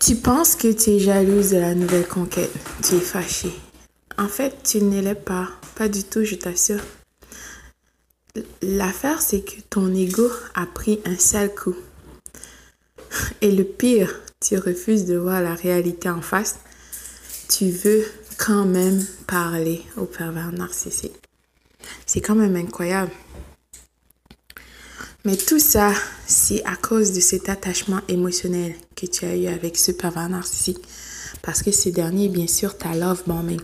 Tu 0.00 0.16
penses 0.16 0.56
que 0.56 0.72
tu 0.72 0.92
es 0.92 0.98
jalouse 0.98 1.50
de 1.50 1.58
la 1.58 1.74
nouvelle 1.74 2.08
conquête? 2.08 2.50
Tu 2.82 2.94
es 2.94 3.00
fâchée. 3.00 3.52
En 4.16 4.28
fait, 4.28 4.62
tu 4.64 4.82
ne 4.82 4.98
l'es 4.98 5.14
pas. 5.14 5.50
Pas 5.74 5.90
du 5.90 6.04
tout, 6.04 6.24
je 6.24 6.36
t'assure. 6.36 6.80
L'affaire, 8.62 9.20
c'est 9.20 9.42
que 9.42 9.60
ton 9.68 9.94
ego 9.94 10.26
a 10.54 10.64
pris 10.64 11.00
un 11.04 11.18
sale 11.18 11.54
coup. 11.54 11.76
Et 13.42 13.52
le 13.52 13.62
pire, 13.62 14.22
tu 14.40 14.56
refuses 14.56 15.04
de 15.04 15.18
voir 15.18 15.42
la 15.42 15.54
réalité 15.54 16.08
en 16.08 16.22
face. 16.22 16.60
Tu 17.50 17.70
veux 17.70 18.04
quand 18.38 18.64
même 18.64 19.04
parler 19.26 19.82
au 19.98 20.06
pervers 20.06 20.50
narcissique. 20.50 21.20
C'est 22.06 22.22
quand 22.22 22.36
même 22.36 22.56
incroyable. 22.56 23.12
Mais 25.24 25.36
tout 25.36 25.58
ça, 25.58 25.92
c'est 26.26 26.64
à 26.64 26.76
cause 26.76 27.12
de 27.12 27.20
cet 27.20 27.50
attachement 27.50 28.00
émotionnel 28.08 28.74
que 28.96 29.04
tu 29.04 29.26
as 29.26 29.36
eu 29.36 29.48
avec 29.48 29.76
ce 29.76 29.92
pervers 29.92 30.30
narcissique. 30.30 30.80
Parce 31.42 31.62
que 31.62 31.70
ce 31.72 31.90
dernier, 31.90 32.28
bien 32.28 32.46
sûr, 32.46 32.76
t'a 32.76 32.94
love 32.94 33.22
bombing. 33.26 33.60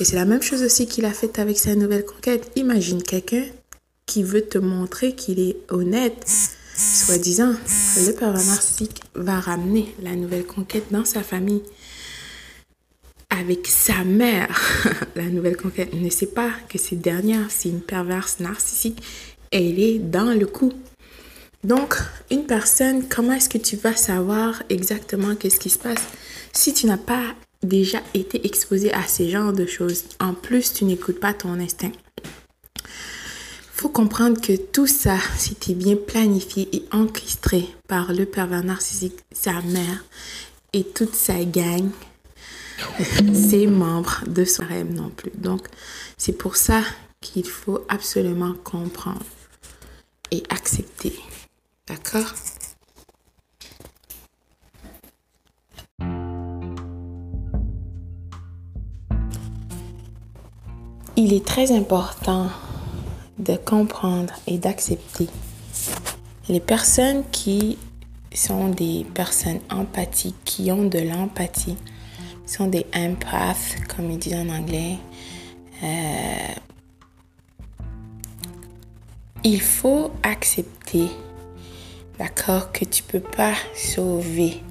Et 0.00 0.04
c'est 0.04 0.16
la 0.16 0.26
même 0.26 0.42
chose 0.42 0.62
aussi 0.62 0.86
qu'il 0.86 1.06
a 1.06 1.12
fait 1.12 1.38
avec 1.38 1.58
sa 1.58 1.74
nouvelle 1.74 2.04
conquête. 2.04 2.50
Imagine 2.56 3.02
quelqu'un 3.02 3.44
qui 4.04 4.22
veut 4.22 4.42
te 4.42 4.58
montrer 4.58 5.14
qu'il 5.14 5.40
est 5.40 5.56
honnête, 5.70 6.26
soi-disant. 6.76 7.54
Le 7.96 8.12
pervers 8.12 8.44
narcissique 8.44 9.00
va 9.14 9.40
ramener 9.40 9.94
la 10.02 10.14
nouvelle 10.14 10.46
conquête 10.46 10.86
dans 10.90 11.06
sa 11.06 11.22
famille 11.22 11.62
avec 13.30 13.66
sa 13.66 14.04
mère. 14.04 14.60
la 15.16 15.24
nouvelle 15.24 15.56
conquête 15.56 15.92
ne 15.94 16.10
sait 16.10 16.26
pas 16.26 16.50
que 16.68 16.78
cette 16.78 17.00
dernière, 17.00 17.46
c'est 17.50 17.68
une 17.68 17.80
perverse 17.80 18.40
narcissique. 18.40 19.02
Elle 19.50 19.78
est 19.78 19.98
dans 19.98 20.36
le 20.38 20.46
coup. 20.46 20.72
Donc, 21.64 21.96
une 22.30 22.46
personne, 22.46 23.08
comment 23.08 23.32
est-ce 23.32 23.48
que 23.48 23.58
tu 23.58 23.76
vas 23.76 23.96
savoir 23.96 24.62
exactement 24.68 25.34
qu'est-ce 25.34 25.58
qui 25.58 25.70
se 25.70 25.78
passe 25.78 26.02
si 26.52 26.72
tu 26.72 26.86
n'as 26.86 26.96
pas 26.96 27.34
déjà 27.62 27.98
été 28.14 28.46
exposé 28.46 28.92
à 28.92 29.02
ce 29.06 29.28
genre 29.28 29.52
de 29.52 29.66
choses? 29.66 30.04
En 30.20 30.32
plus, 30.32 30.72
tu 30.72 30.84
n'écoutes 30.84 31.18
pas 31.20 31.34
ton 31.34 31.54
instinct. 31.58 31.92
Faut 33.72 33.88
comprendre 33.88 34.40
que 34.40 34.56
tout 34.56 34.86
ça, 34.86 35.16
c'était 35.36 35.74
bien 35.74 35.96
planifié 35.96 36.68
et 36.72 36.84
enregistré 36.92 37.66
par 37.88 38.12
le 38.12 38.24
pervers 38.24 38.64
narcissique, 38.64 39.18
sa 39.32 39.60
mère 39.62 40.04
et 40.72 40.84
toute 40.84 41.14
sa 41.14 41.44
gang, 41.44 41.90
ses 43.34 43.66
membres 43.66 44.22
de 44.26 44.44
son 44.44 44.64
rêve 44.64 44.92
non 44.92 45.10
plus. 45.10 45.32
Donc, 45.34 45.66
c'est 46.16 46.32
pour 46.32 46.56
ça 46.56 46.82
qu'il 47.32 47.46
faut 47.46 47.84
absolument 47.88 48.54
comprendre 48.64 49.24
et 50.30 50.42
accepter. 50.50 51.14
D'accord? 51.86 52.32
Il 61.16 61.32
est 61.32 61.44
très 61.44 61.72
important 61.72 62.50
de 63.38 63.56
comprendre 63.56 64.34
et 64.46 64.58
d'accepter 64.58 65.28
les 66.48 66.60
personnes 66.60 67.24
qui 67.32 67.78
sont 68.32 68.68
des 68.68 69.06
personnes 69.14 69.60
empathiques, 69.70 70.36
qui 70.44 70.70
ont 70.70 70.84
de 70.84 70.98
l'empathie, 70.98 71.76
sont 72.44 72.66
des 72.66 72.86
empaths, 72.94 73.76
comme 73.88 74.10
ils 74.10 74.18
disent 74.18 74.34
en 74.34 74.48
anglais. 74.48 74.98
Euh, 75.82 76.54
il 79.44 79.60
faut 79.60 80.10
accepter, 80.22 81.08
d'accord, 82.18 82.72
que 82.72 82.84
tu 82.84 83.02
peux 83.02 83.20
pas 83.20 83.54
sauver 83.74 84.62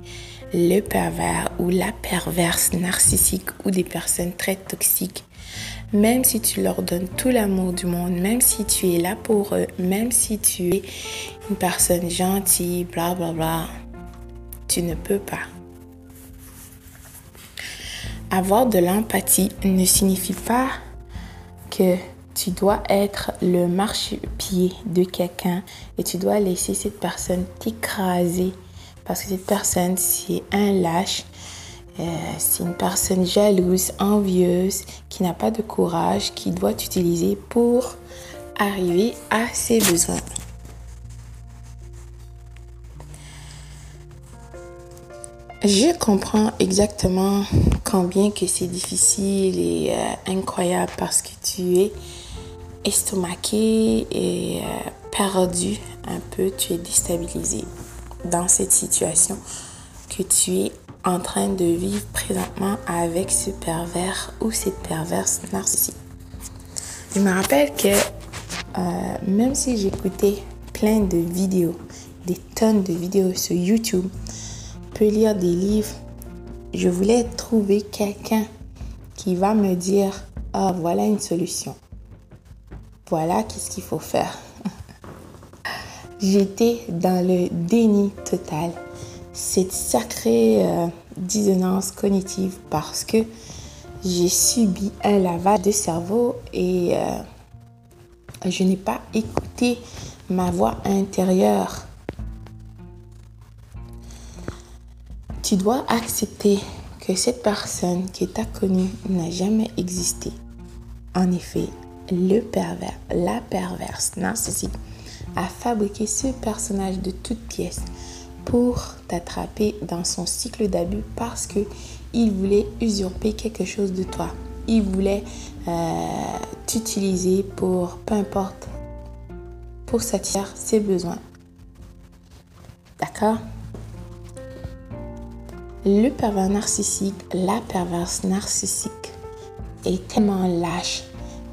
le 0.53 0.79
pervers 0.81 1.51
ou 1.59 1.69
la 1.69 1.91
perverse 1.91 2.73
narcissique 2.73 3.49
ou 3.65 3.71
des 3.71 3.83
personnes 3.83 4.33
très 4.33 4.55
toxiques 4.55 5.23
même 5.93 6.23
si 6.23 6.41
tu 6.41 6.61
leur 6.61 6.81
donnes 6.81 7.07
tout 7.07 7.29
l'amour 7.29 7.73
du 7.73 7.85
monde, 7.85 8.13
même 8.13 8.41
si 8.41 8.65
tu 8.65 8.91
es 8.91 8.99
là 8.99 9.15
pour 9.15 9.55
eux, 9.55 9.67
même 9.79 10.11
si 10.11 10.37
tu 10.39 10.75
es 10.75 10.81
une 11.49 11.55
personne 11.55 12.09
gentille, 12.09 12.83
bla 12.85 13.15
bla 13.15 13.31
bla, 13.31 13.67
tu 14.67 14.81
ne 14.81 14.95
peux 14.95 15.19
pas. 15.19 15.39
Avoir 18.31 18.65
de 18.65 18.79
l'empathie 18.79 19.51
ne 19.63 19.85
signifie 19.85 20.33
pas 20.33 20.69
que 21.69 21.95
tu 22.35 22.51
dois 22.51 22.83
être 22.89 23.31
le 23.41 23.67
marchepied 23.67 24.73
de 24.85 25.03
quelqu'un 25.03 25.63
et 25.97 26.03
tu 26.03 26.17
dois 26.17 26.39
laisser 26.39 26.73
cette 26.73 26.99
personne 26.99 27.45
t'écraser 27.59 28.51
parce 29.05 29.21
que 29.21 29.29
cette 29.29 29.45
personne, 29.45 29.97
c'est 29.97 30.43
un 30.51 30.73
lâche, 30.73 31.23
euh, 31.99 32.03
c'est 32.37 32.63
une 32.63 32.73
personne 32.73 33.25
jalouse, 33.25 33.91
envieuse, 33.99 34.83
qui 35.09 35.23
n'a 35.23 35.33
pas 35.33 35.51
de 35.51 35.61
courage, 35.61 36.33
qui 36.33 36.51
doit 36.51 36.71
utiliser 36.71 37.35
pour 37.35 37.95
arriver 38.57 39.13
à 39.29 39.45
ses 39.53 39.79
besoins. 39.79 40.19
Je 45.63 45.97
comprends 45.97 46.51
exactement 46.59 47.43
combien 47.83 48.29
que 48.29 48.45
c'est 48.45 48.67
difficile 48.67 49.59
et 49.59 49.93
euh, 49.93 50.31
incroyable 50.31 50.91
parce 50.97 51.21
que 51.21 51.29
tu 51.43 51.79
es 51.79 51.91
estomaqué 52.85 54.07
et 54.11 54.61
euh, 54.61 54.89
perdu 55.11 55.77
un 56.07 56.19
peu, 56.35 56.51
tu 56.57 56.73
es 56.73 56.77
déstabilisé 56.77 57.63
dans 58.31 58.47
cette 58.47 58.71
situation 58.71 59.37
que 60.15 60.23
tu 60.23 60.51
es 60.51 60.71
en 61.03 61.19
train 61.19 61.49
de 61.49 61.65
vivre 61.65 62.05
présentement 62.13 62.77
avec 62.87 63.31
ce 63.31 63.49
pervers 63.49 64.33
ou 64.41 64.51
cette 64.51 64.77
perverse 64.79 65.41
narcissique. 65.51 65.95
Je 67.13 67.19
me 67.19 67.31
rappelle 67.31 67.73
que 67.75 67.89
euh, 68.77 68.81
même 69.27 69.55
si 69.55 69.77
j'écoutais 69.77 70.35
plein 70.73 70.99
de 70.99 71.17
vidéos, 71.17 71.75
des 72.25 72.37
tonnes 72.55 72.83
de 72.83 72.93
vidéos 72.93 73.33
sur 73.33 73.55
YouTube, 73.55 74.05
peux 74.93 75.07
lire 75.07 75.35
des 75.35 75.53
livres, 75.53 75.93
je 76.73 76.89
voulais 76.89 77.25
trouver 77.37 77.81
quelqu'un 77.81 78.45
qui 79.15 79.35
va 79.35 79.53
me 79.53 79.75
dire, 79.75 80.23
ah, 80.53 80.73
voilà 80.75 81.05
une 81.05 81.19
solution. 81.19 81.75
Voilà 83.09 83.43
qu'est-ce 83.43 83.69
qu'il 83.69 83.83
faut 83.83 83.99
faire? 83.99 84.35
J'étais 86.19 86.81
dans 86.89 87.25
le 87.25 87.49
déni 87.51 88.09
total 88.27 88.71
cette 89.31 89.73
sacrée 89.73 90.65
euh, 90.65 90.87
dissonance 91.15 91.91
cognitive 91.91 92.55
parce 92.71 93.03
que 93.03 93.17
j'ai 94.03 94.29
subi 94.29 94.91
un 95.03 95.19
lavage 95.19 95.61
de 95.61 95.71
cerveau 95.71 96.35
et 96.51 96.95
euh, 96.95 98.49
je 98.49 98.63
n'ai 98.63 98.77
pas 98.77 99.01
écouté 99.13 99.77
ma 100.29 100.49
voix 100.49 100.77
intérieure. 100.85 101.85
Tu 105.43 105.57
dois 105.57 105.85
accepter 105.89 106.59
que 107.01 107.13
cette 107.13 107.43
personne 107.43 108.09
qui 108.09 108.27
t'a 108.27 108.45
connue 108.45 108.89
n'a 109.09 109.29
jamais 109.29 109.69
existé. 109.77 110.31
En 111.13 111.31
effet, 111.31 111.67
le 112.11 112.39
pervers, 112.41 112.97
la 113.13 113.41
perverse 113.41 114.13
narcissique 114.17 114.73
a 115.35 115.43
fabriqué 115.43 116.07
ce 116.07 116.27
personnage 116.27 116.99
de 116.99 117.11
toutes 117.11 117.47
pièces 117.47 117.81
pour 118.45 118.95
t'attraper 119.07 119.75
dans 119.81 120.03
son 120.03 120.25
cycle 120.25 120.69
d'abus 120.69 121.03
parce 121.15 121.47
que 121.47 121.59
il 122.13 122.31
voulait 122.31 122.65
usurper 122.79 123.33
quelque 123.33 123.65
chose 123.65 123.91
de 123.91 124.03
toi. 124.03 124.29
Il 124.67 124.83
voulait 124.83 125.23
euh, 125.67 126.07
t'utiliser 126.65 127.43
pour 127.43 127.97
peu 128.05 128.13
importe 128.13 128.67
pour 129.85 130.01
satisfaire 130.01 130.49
ses 130.55 130.79
besoins. 130.79 131.19
D'accord? 132.99 133.37
Le 135.85 136.09
pervers 136.09 136.49
narcissique, 136.49 137.13
la 137.33 137.59
perverse 137.67 138.23
narcissique 138.23 139.13
est 139.85 140.07
tellement 140.07 140.47
lâche. 140.47 141.03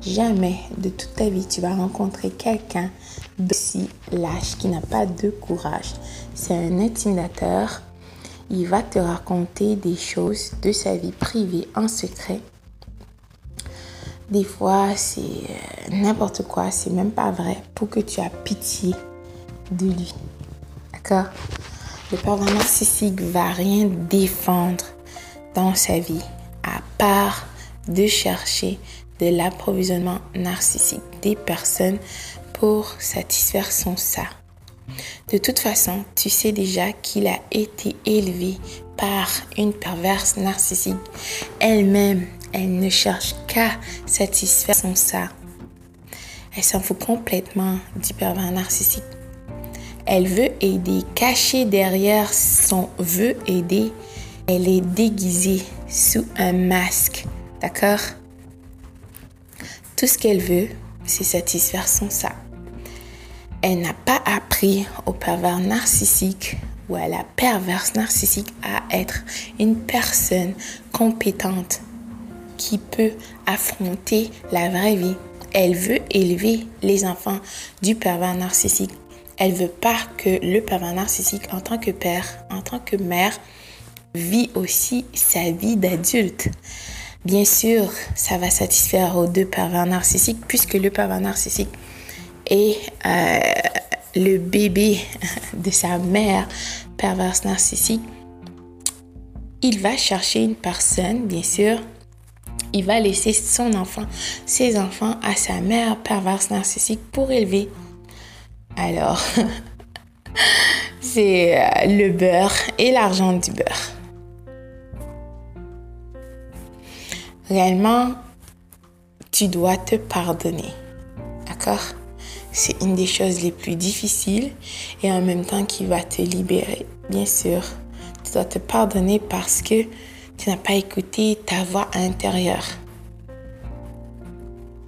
Jamais 0.05 0.59
de 0.79 0.89
toute 0.89 1.15
ta 1.15 1.29
vie 1.29 1.47
tu 1.47 1.61
vas 1.61 1.75
rencontrer 1.75 2.31
quelqu'un 2.31 2.91
d'aussi 3.39 3.89
lâche 4.11 4.57
qui 4.59 4.69
n'a 4.69 4.81
pas 4.81 5.07
de 5.07 5.31
courage 5.31 5.95
c'est 6.35 6.55
un 6.55 6.79
intimidateur. 6.81 7.83
Il 8.51 8.67
va 8.67 8.83
te 8.83 8.99
raconter 8.99 9.77
des 9.77 9.97
choses 9.97 10.53
de 10.63 10.73
sa 10.73 10.97
vie 10.97 11.13
privée 11.13 11.69
en 11.75 11.89
secret. 11.89 12.41
Des 14.31 14.45
fois, 14.45 14.89
c'est 14.97 15.21
euh, 15.21 15.91
n'importe 15.91 16.43
quoi, 16.43 16.71
c'est 16.71 16.91
même 16.91 17.11
pas 17.11 17.31
vrai 17.31 17.59
pour 17.75 17.89
que 17.89 18.01
tu 18.01 18.21
aies 18.21 18.33
pitié 18.45 18.95
de 19.71 19.87
lui. 19.87 20.15
D'accord? 20.93 21.27
Le 22.11 22.19
pervers 22.19 22.55
narcissique 22.55 23.21
va 23.21 23.53
rien 23.53 23.87
défendre 23.87 24.85
dans 25.55 25.75
sa 25.75 25.99
vie 25.99 26.25
à 26.63 26.81
part 26.99 27.47
de 27.89 28.07
chercher 28.07 28.79
de 29.21 29.29
l'approvisionnement 29.29 30.21
narcissique 30.35 31.03
des 31.23 31.37
personnes 31.37 31.99
pour 32.55 32.95
satisfaire 32.99 33.71
son 33.71 33.97
ça 33.97 34.25
De 35.33 35.39
toute 35.39 35.59
façon, 35.59 36.05
tu 36.15 36.31
sais 36.31 36.53
déjà 36.53 36.93
qu'il 36.93 37.27
a 37.27 37.39
été 37.51 37.97
élevé 38.07 38.57
par 38.97 39.29
une 39.57 39.73
perverse 39.73 40.37
narcissique. 40.37 40.95
Elle-même, 41.61 42.27
elle 42.53 42.79
ne 42.79 42.89
cherche 42.89 43.35
qu'à 43.49 43.71
satisfaire 44.07 44.77
son 44.77 44.95
ça. 44.95 45.29
Elle 46.57 46.63
s'en 46.63 46.81
fout 46.81 46.99
complètement 46.99 47.79
du 47.97 48.13
pervers 48.13 48.53
narcissique. 48.53 49.03
Elle 50.05 50.27
veut 50.27 50.51
aider, 50.61 51.03
cachée 51.15 51.65
derrière 51.65 52.33
son 52.33 52.89
veut 52.99 53.37
aider, 53.47 53.93
elle 54.47 54.69
est 54.69 54.81
déguisée 54.81 55.63
sous 55.89 56.27
un 56.37 56.53
masque. 56.53 57.25
D'accord? 57.61 58.01
Tout 60.03 60.09
ce 60.09 60.19
qu'elle 60.19 60.41
veut, 60.41 60.67
c'est 61.07 61.23
satisfaire 61.23 61.87
son 61.87 62.11
ça. 62.11 62.33
Elle 63.63 63.83
n'a 63.83 63.93
pas 63.93 64.21
appris 64.27 64.85
au 65.07 65.13
pervers 65.13 65.61
narcissique 65.61 66.57
ou 66.89 66.97
à 66.97 67.07
la 67.07 67.25
perverse 67.37 67.95
narcissique 67.95 68.53
à 68.65 68.83
être 68.91 69.23
une 69.61 69.77
personne 69.77 70.55
compétente 70.91 71.83
qui 72.57 72.79
peut 72.79 73.13
affronter 73.47 74.33
la 74.51 74.71
vraie 74.71 74.97
vie. 74.97 75.15
Elle 75.55 75.77
veut 75.77 76.01
élever 76.11 76.67
les 76.83 77.05
enfants 77.05 77.39
du 77.81 77.95
pervers 77.95 78.35
narcissique. 78.35 78.91
Elle 79.37 79.53
veut 79.53 79.69
pas 79.69 79.99
que 80.17 80.31
le 80.45 80.59
pervers 80.63 80.95
narcissique, 80.95 81.47
en 81.53 81.61
tant 81.61 81.79
que 81.79 81.93
père, 81.93 82.27
en 82.51 82.61
tant 82.61 82.81
que 82.81 82.97
mère, 82.97 83.39
vit 84.17 84.51
aussi 84.57 85.05
sa 85.15 85.53
vie 85.53 85.77
d'adulte. 85.77 86.49
Bien 87.25 87.45
sûr, 87.45 87.89
ça 88.17 88.37
va 88.37 88.51
satisfaire 88.51 89.17
aux 89.17 89.29
deux 89.29 89.45
pervers 89.45 89.87
narcissiques 89.87 90.45
puisque 90.49 90.75
le 90.75 90.91
pervers 90.91 91.21
narcissique 91.21 91.69
est 92.51 92.77
euh, 93.07 93.39
le 94.17 94.39
bébé 94.39 94.99
de 95.55 95.71
sa 95.71 95.99
mère 95.99 96.49
perverse 96.97 97.45
narcissique. 97.45 98.03
Il 99.63 99.79
va 99.79 99.97
chercher 99.97 100.43
une 100.43 100.57
personne, 100.57 101.27
bien 101.27 101.45
sûr. 101.45 101.79
Il 102.73 102.85
va 102.85 102.99
laisser 102.99 103.33
son 103.33 103.73
enfant, 103.75 104.07
ses 104.45 104.77
enfants 104.77 105.15
à 105.23 105.37
sa 105.37 105.61
mère 105.61 105.99
perverse 105.99 106.51
narcissique 106.51 107.01
pour 107.13 107.31
élever. 107.31 107.69
Alors, 108.77 109.23
c'est 111.01 111.57
euh, 111.57 111.87
le 111.87 112.11
beurre 112.11 112.55
et 112.79 112.91
l'argent 112.91 113.35
du 113.35 113.53
beurre. 113.53 114.02
Réellement, 117.53 118.15
tu 119.31 119.47
dois 119.47 119.77
te 119.77 119.97
pardonner. 119.97 120.73
D'accord? 121.47 121.83
C'est 122.51 122.81
une 122.83 122.95
des 122.95 123.07
choses 123.07 123.43
les 123.43 123.51
plus 123.51 123.77
difficiles 123.77 124.53
et 125.03 125.13
en 125.13 125.21
même 125.21 125.45
temps 125.45 125.67
qui 125.67 125.85
va 125.85 126.03
te 126.03 126.23
libérer. 126.23 126.87
Bien 127.11 127.27
sûr, 127.27 127.63
tu 128.25 128.33
dois 128.33 128.47
te 128.47 128.59
pardonner 128.59 129.19
parce 129.19 129.61
que 129.61 129.83
tu 130.39 130.49
n'as 130.49 130.57
pas 130.57 130.73
écouté 130.73 131.39
ta 131.45 131.63
voix 131.65 131.91
intérieure. 131.93 132.65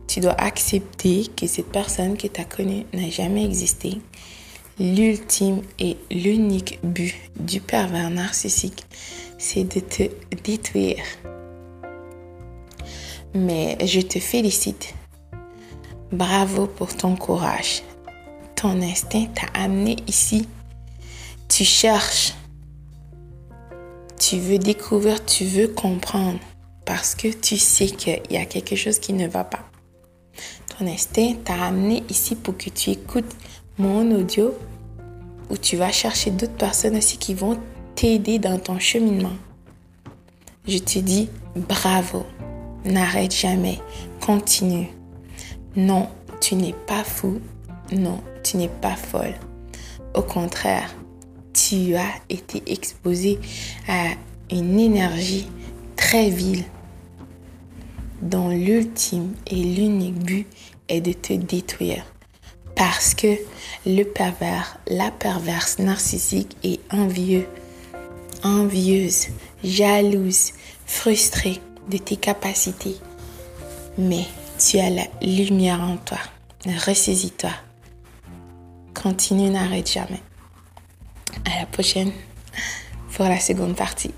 Tu 0.06 0.20
dois 0.20 0.40
accepter 0.40 1.26
que 1.36 1.46
cette 1.46 1.70
personne 1.70 2.16
que 2.16 2.28
tu 2.28 2.40
as 2.40 2.44
connue 2.44 2.86
n'a 2.94 3.10
jamais 3.10 3.44
existé. 3.44 4.00
L'ultime 4.80 5.60
et 5.78 5.98
l'unique 6.10 6.78
but 6.82 7.14
du 7.38 7.60
pervers 7.60 8.08
narcissique, 8.08 8.86
c'est 9.36 9.64
de 9.64 9.80
te 9.80 10.04
détruire. 10.42 11.04
Mais 13.34 13.76
je 13.84 14.00
te 14.00 14.20
félicite. 14.20 14.94
Bravo 16.12 16.66
pour 16.66 16.96
ton 16.96 17.16
courage. 17.16 17.82
Ton 18.54 18.80
instinct 18.80 19.26
t'a 19.34 19.46
amené 19.60 19.96
ici. 20.06 20.46
Tu 21.48 21.64
cherches. 21.64 22.34
Tu 24.20 24.38
veux 24.38 24.58
découvrir, 24.58 25.24
tu 25.24 25.44
veux 25.44 25.66
comprendre. 25.66 26.38
Parce 26.84 27.16
que 27.16 27.28
tu 27.28 27.56
sais 27.56 27.86
qu'il 27.86 28.22
y 28.30 28.36
a 28.36 28.44
quelque 28.44 28.76
chose 28.76 29.00
qui 29.00 29.12
ne 29.12 29.26
va 29.26 29.42
pas. 29.42 29.64
Ton 30.78 30.86
instinct 30.86 31.34
t'a 31.44 31.64
amené 31.64 32.04
ici 32.08 32.36
pour 32.36 32.56
que 32.56 32.70
tu 32.70 32.90
écoutes 32.90 33.34
mon 33.78 34.10
audio 34.12 34.54
où 35.50 35.56
tu 35.56 35.76
vas 35.76 35.90
chercher 35.90 36.30
d'autres 36.30 36.56
personnes 36.56 36.96
aussi 36.96 37.18
qui 37.18 37.34
vont 37.34 37.58
t'aider 37.96 38.38
dans 38.38 38.58
ton 38.58 38.78
cheminement. 38.78 39.36
Je 40.66 40.78
te 40.78 41.00
dis 41.00 41.28
bravo. 41.56 42.24
N'arrête 42.84 43.34
jamais. 43.34 43.80
Continue. 44.20 44.88
Non, 45.76 46.08
tu 46.40 46.54
n'es 46.54 46.74
pas 46.86 47.02
fou. 47.02 47.40
Non, 47.92 48.20
tu 48.42 48.58
n'es 48.58 48.68
pas 48.68 48.96
folle. 48.96 49.34
Au 50.14 50.22
contraire, 50.22 50.94
tu 51.52 51.94
as 51.94 52.12
été 52.28 52.62
exposé 52.66 53.38
à 53.88 54.10
une 54.50 54.78
énergie 54.78 55.48
très 55.96 56.28
vile 56.28 56.64
dont 58.20 58.50
l'ultime 58.50 59.34
et 59.46 59.56
l'unique 59.56 60.18
but 60.18 60.46
est 60.88 61.00
de 61.00 61.12
te 61.12 61.32
détruire. 61.32 62.04
Parce 62.76 63.14
que 63.14 63.36
le 63.86 64.04
pervers, 64.04 64.78
la 64.88 65.10
perverse 65.10 65.78
narcissique 65.78 66.56
est 66.62 66.80
envieux, 66.92 67.46
envieuse, 68.42 69.28
jalouse, 69.62 70.52
frustrée 70.86 71.60
de 71.88 71.98
tes 71.98 72.16
capacités, 72.16 72.96
mais 73.98 74.26
tu 74.58 74.78
as 74.78 74.90
la 74.90 75.04
lumière 75.20 75.80
en 75.80 75.96
toi. 75.96 76.18
Ressaisis-toi. 76.66 77.50
Continue, 78.94 79.50
n'arrête 79.50 79.90
jamais. 79.90 80.22
À 81.44 81.60
la 81.60 81.66
prochaine 81.66 82.12
pour 83.12 83.26
la 83.26 83.38
seconde 83.38 83.76
partie. 83.76 84.14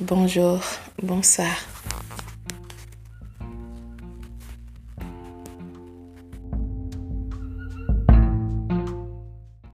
Bonjour, 0.00 0.60
bonsoir. 1.02 1.69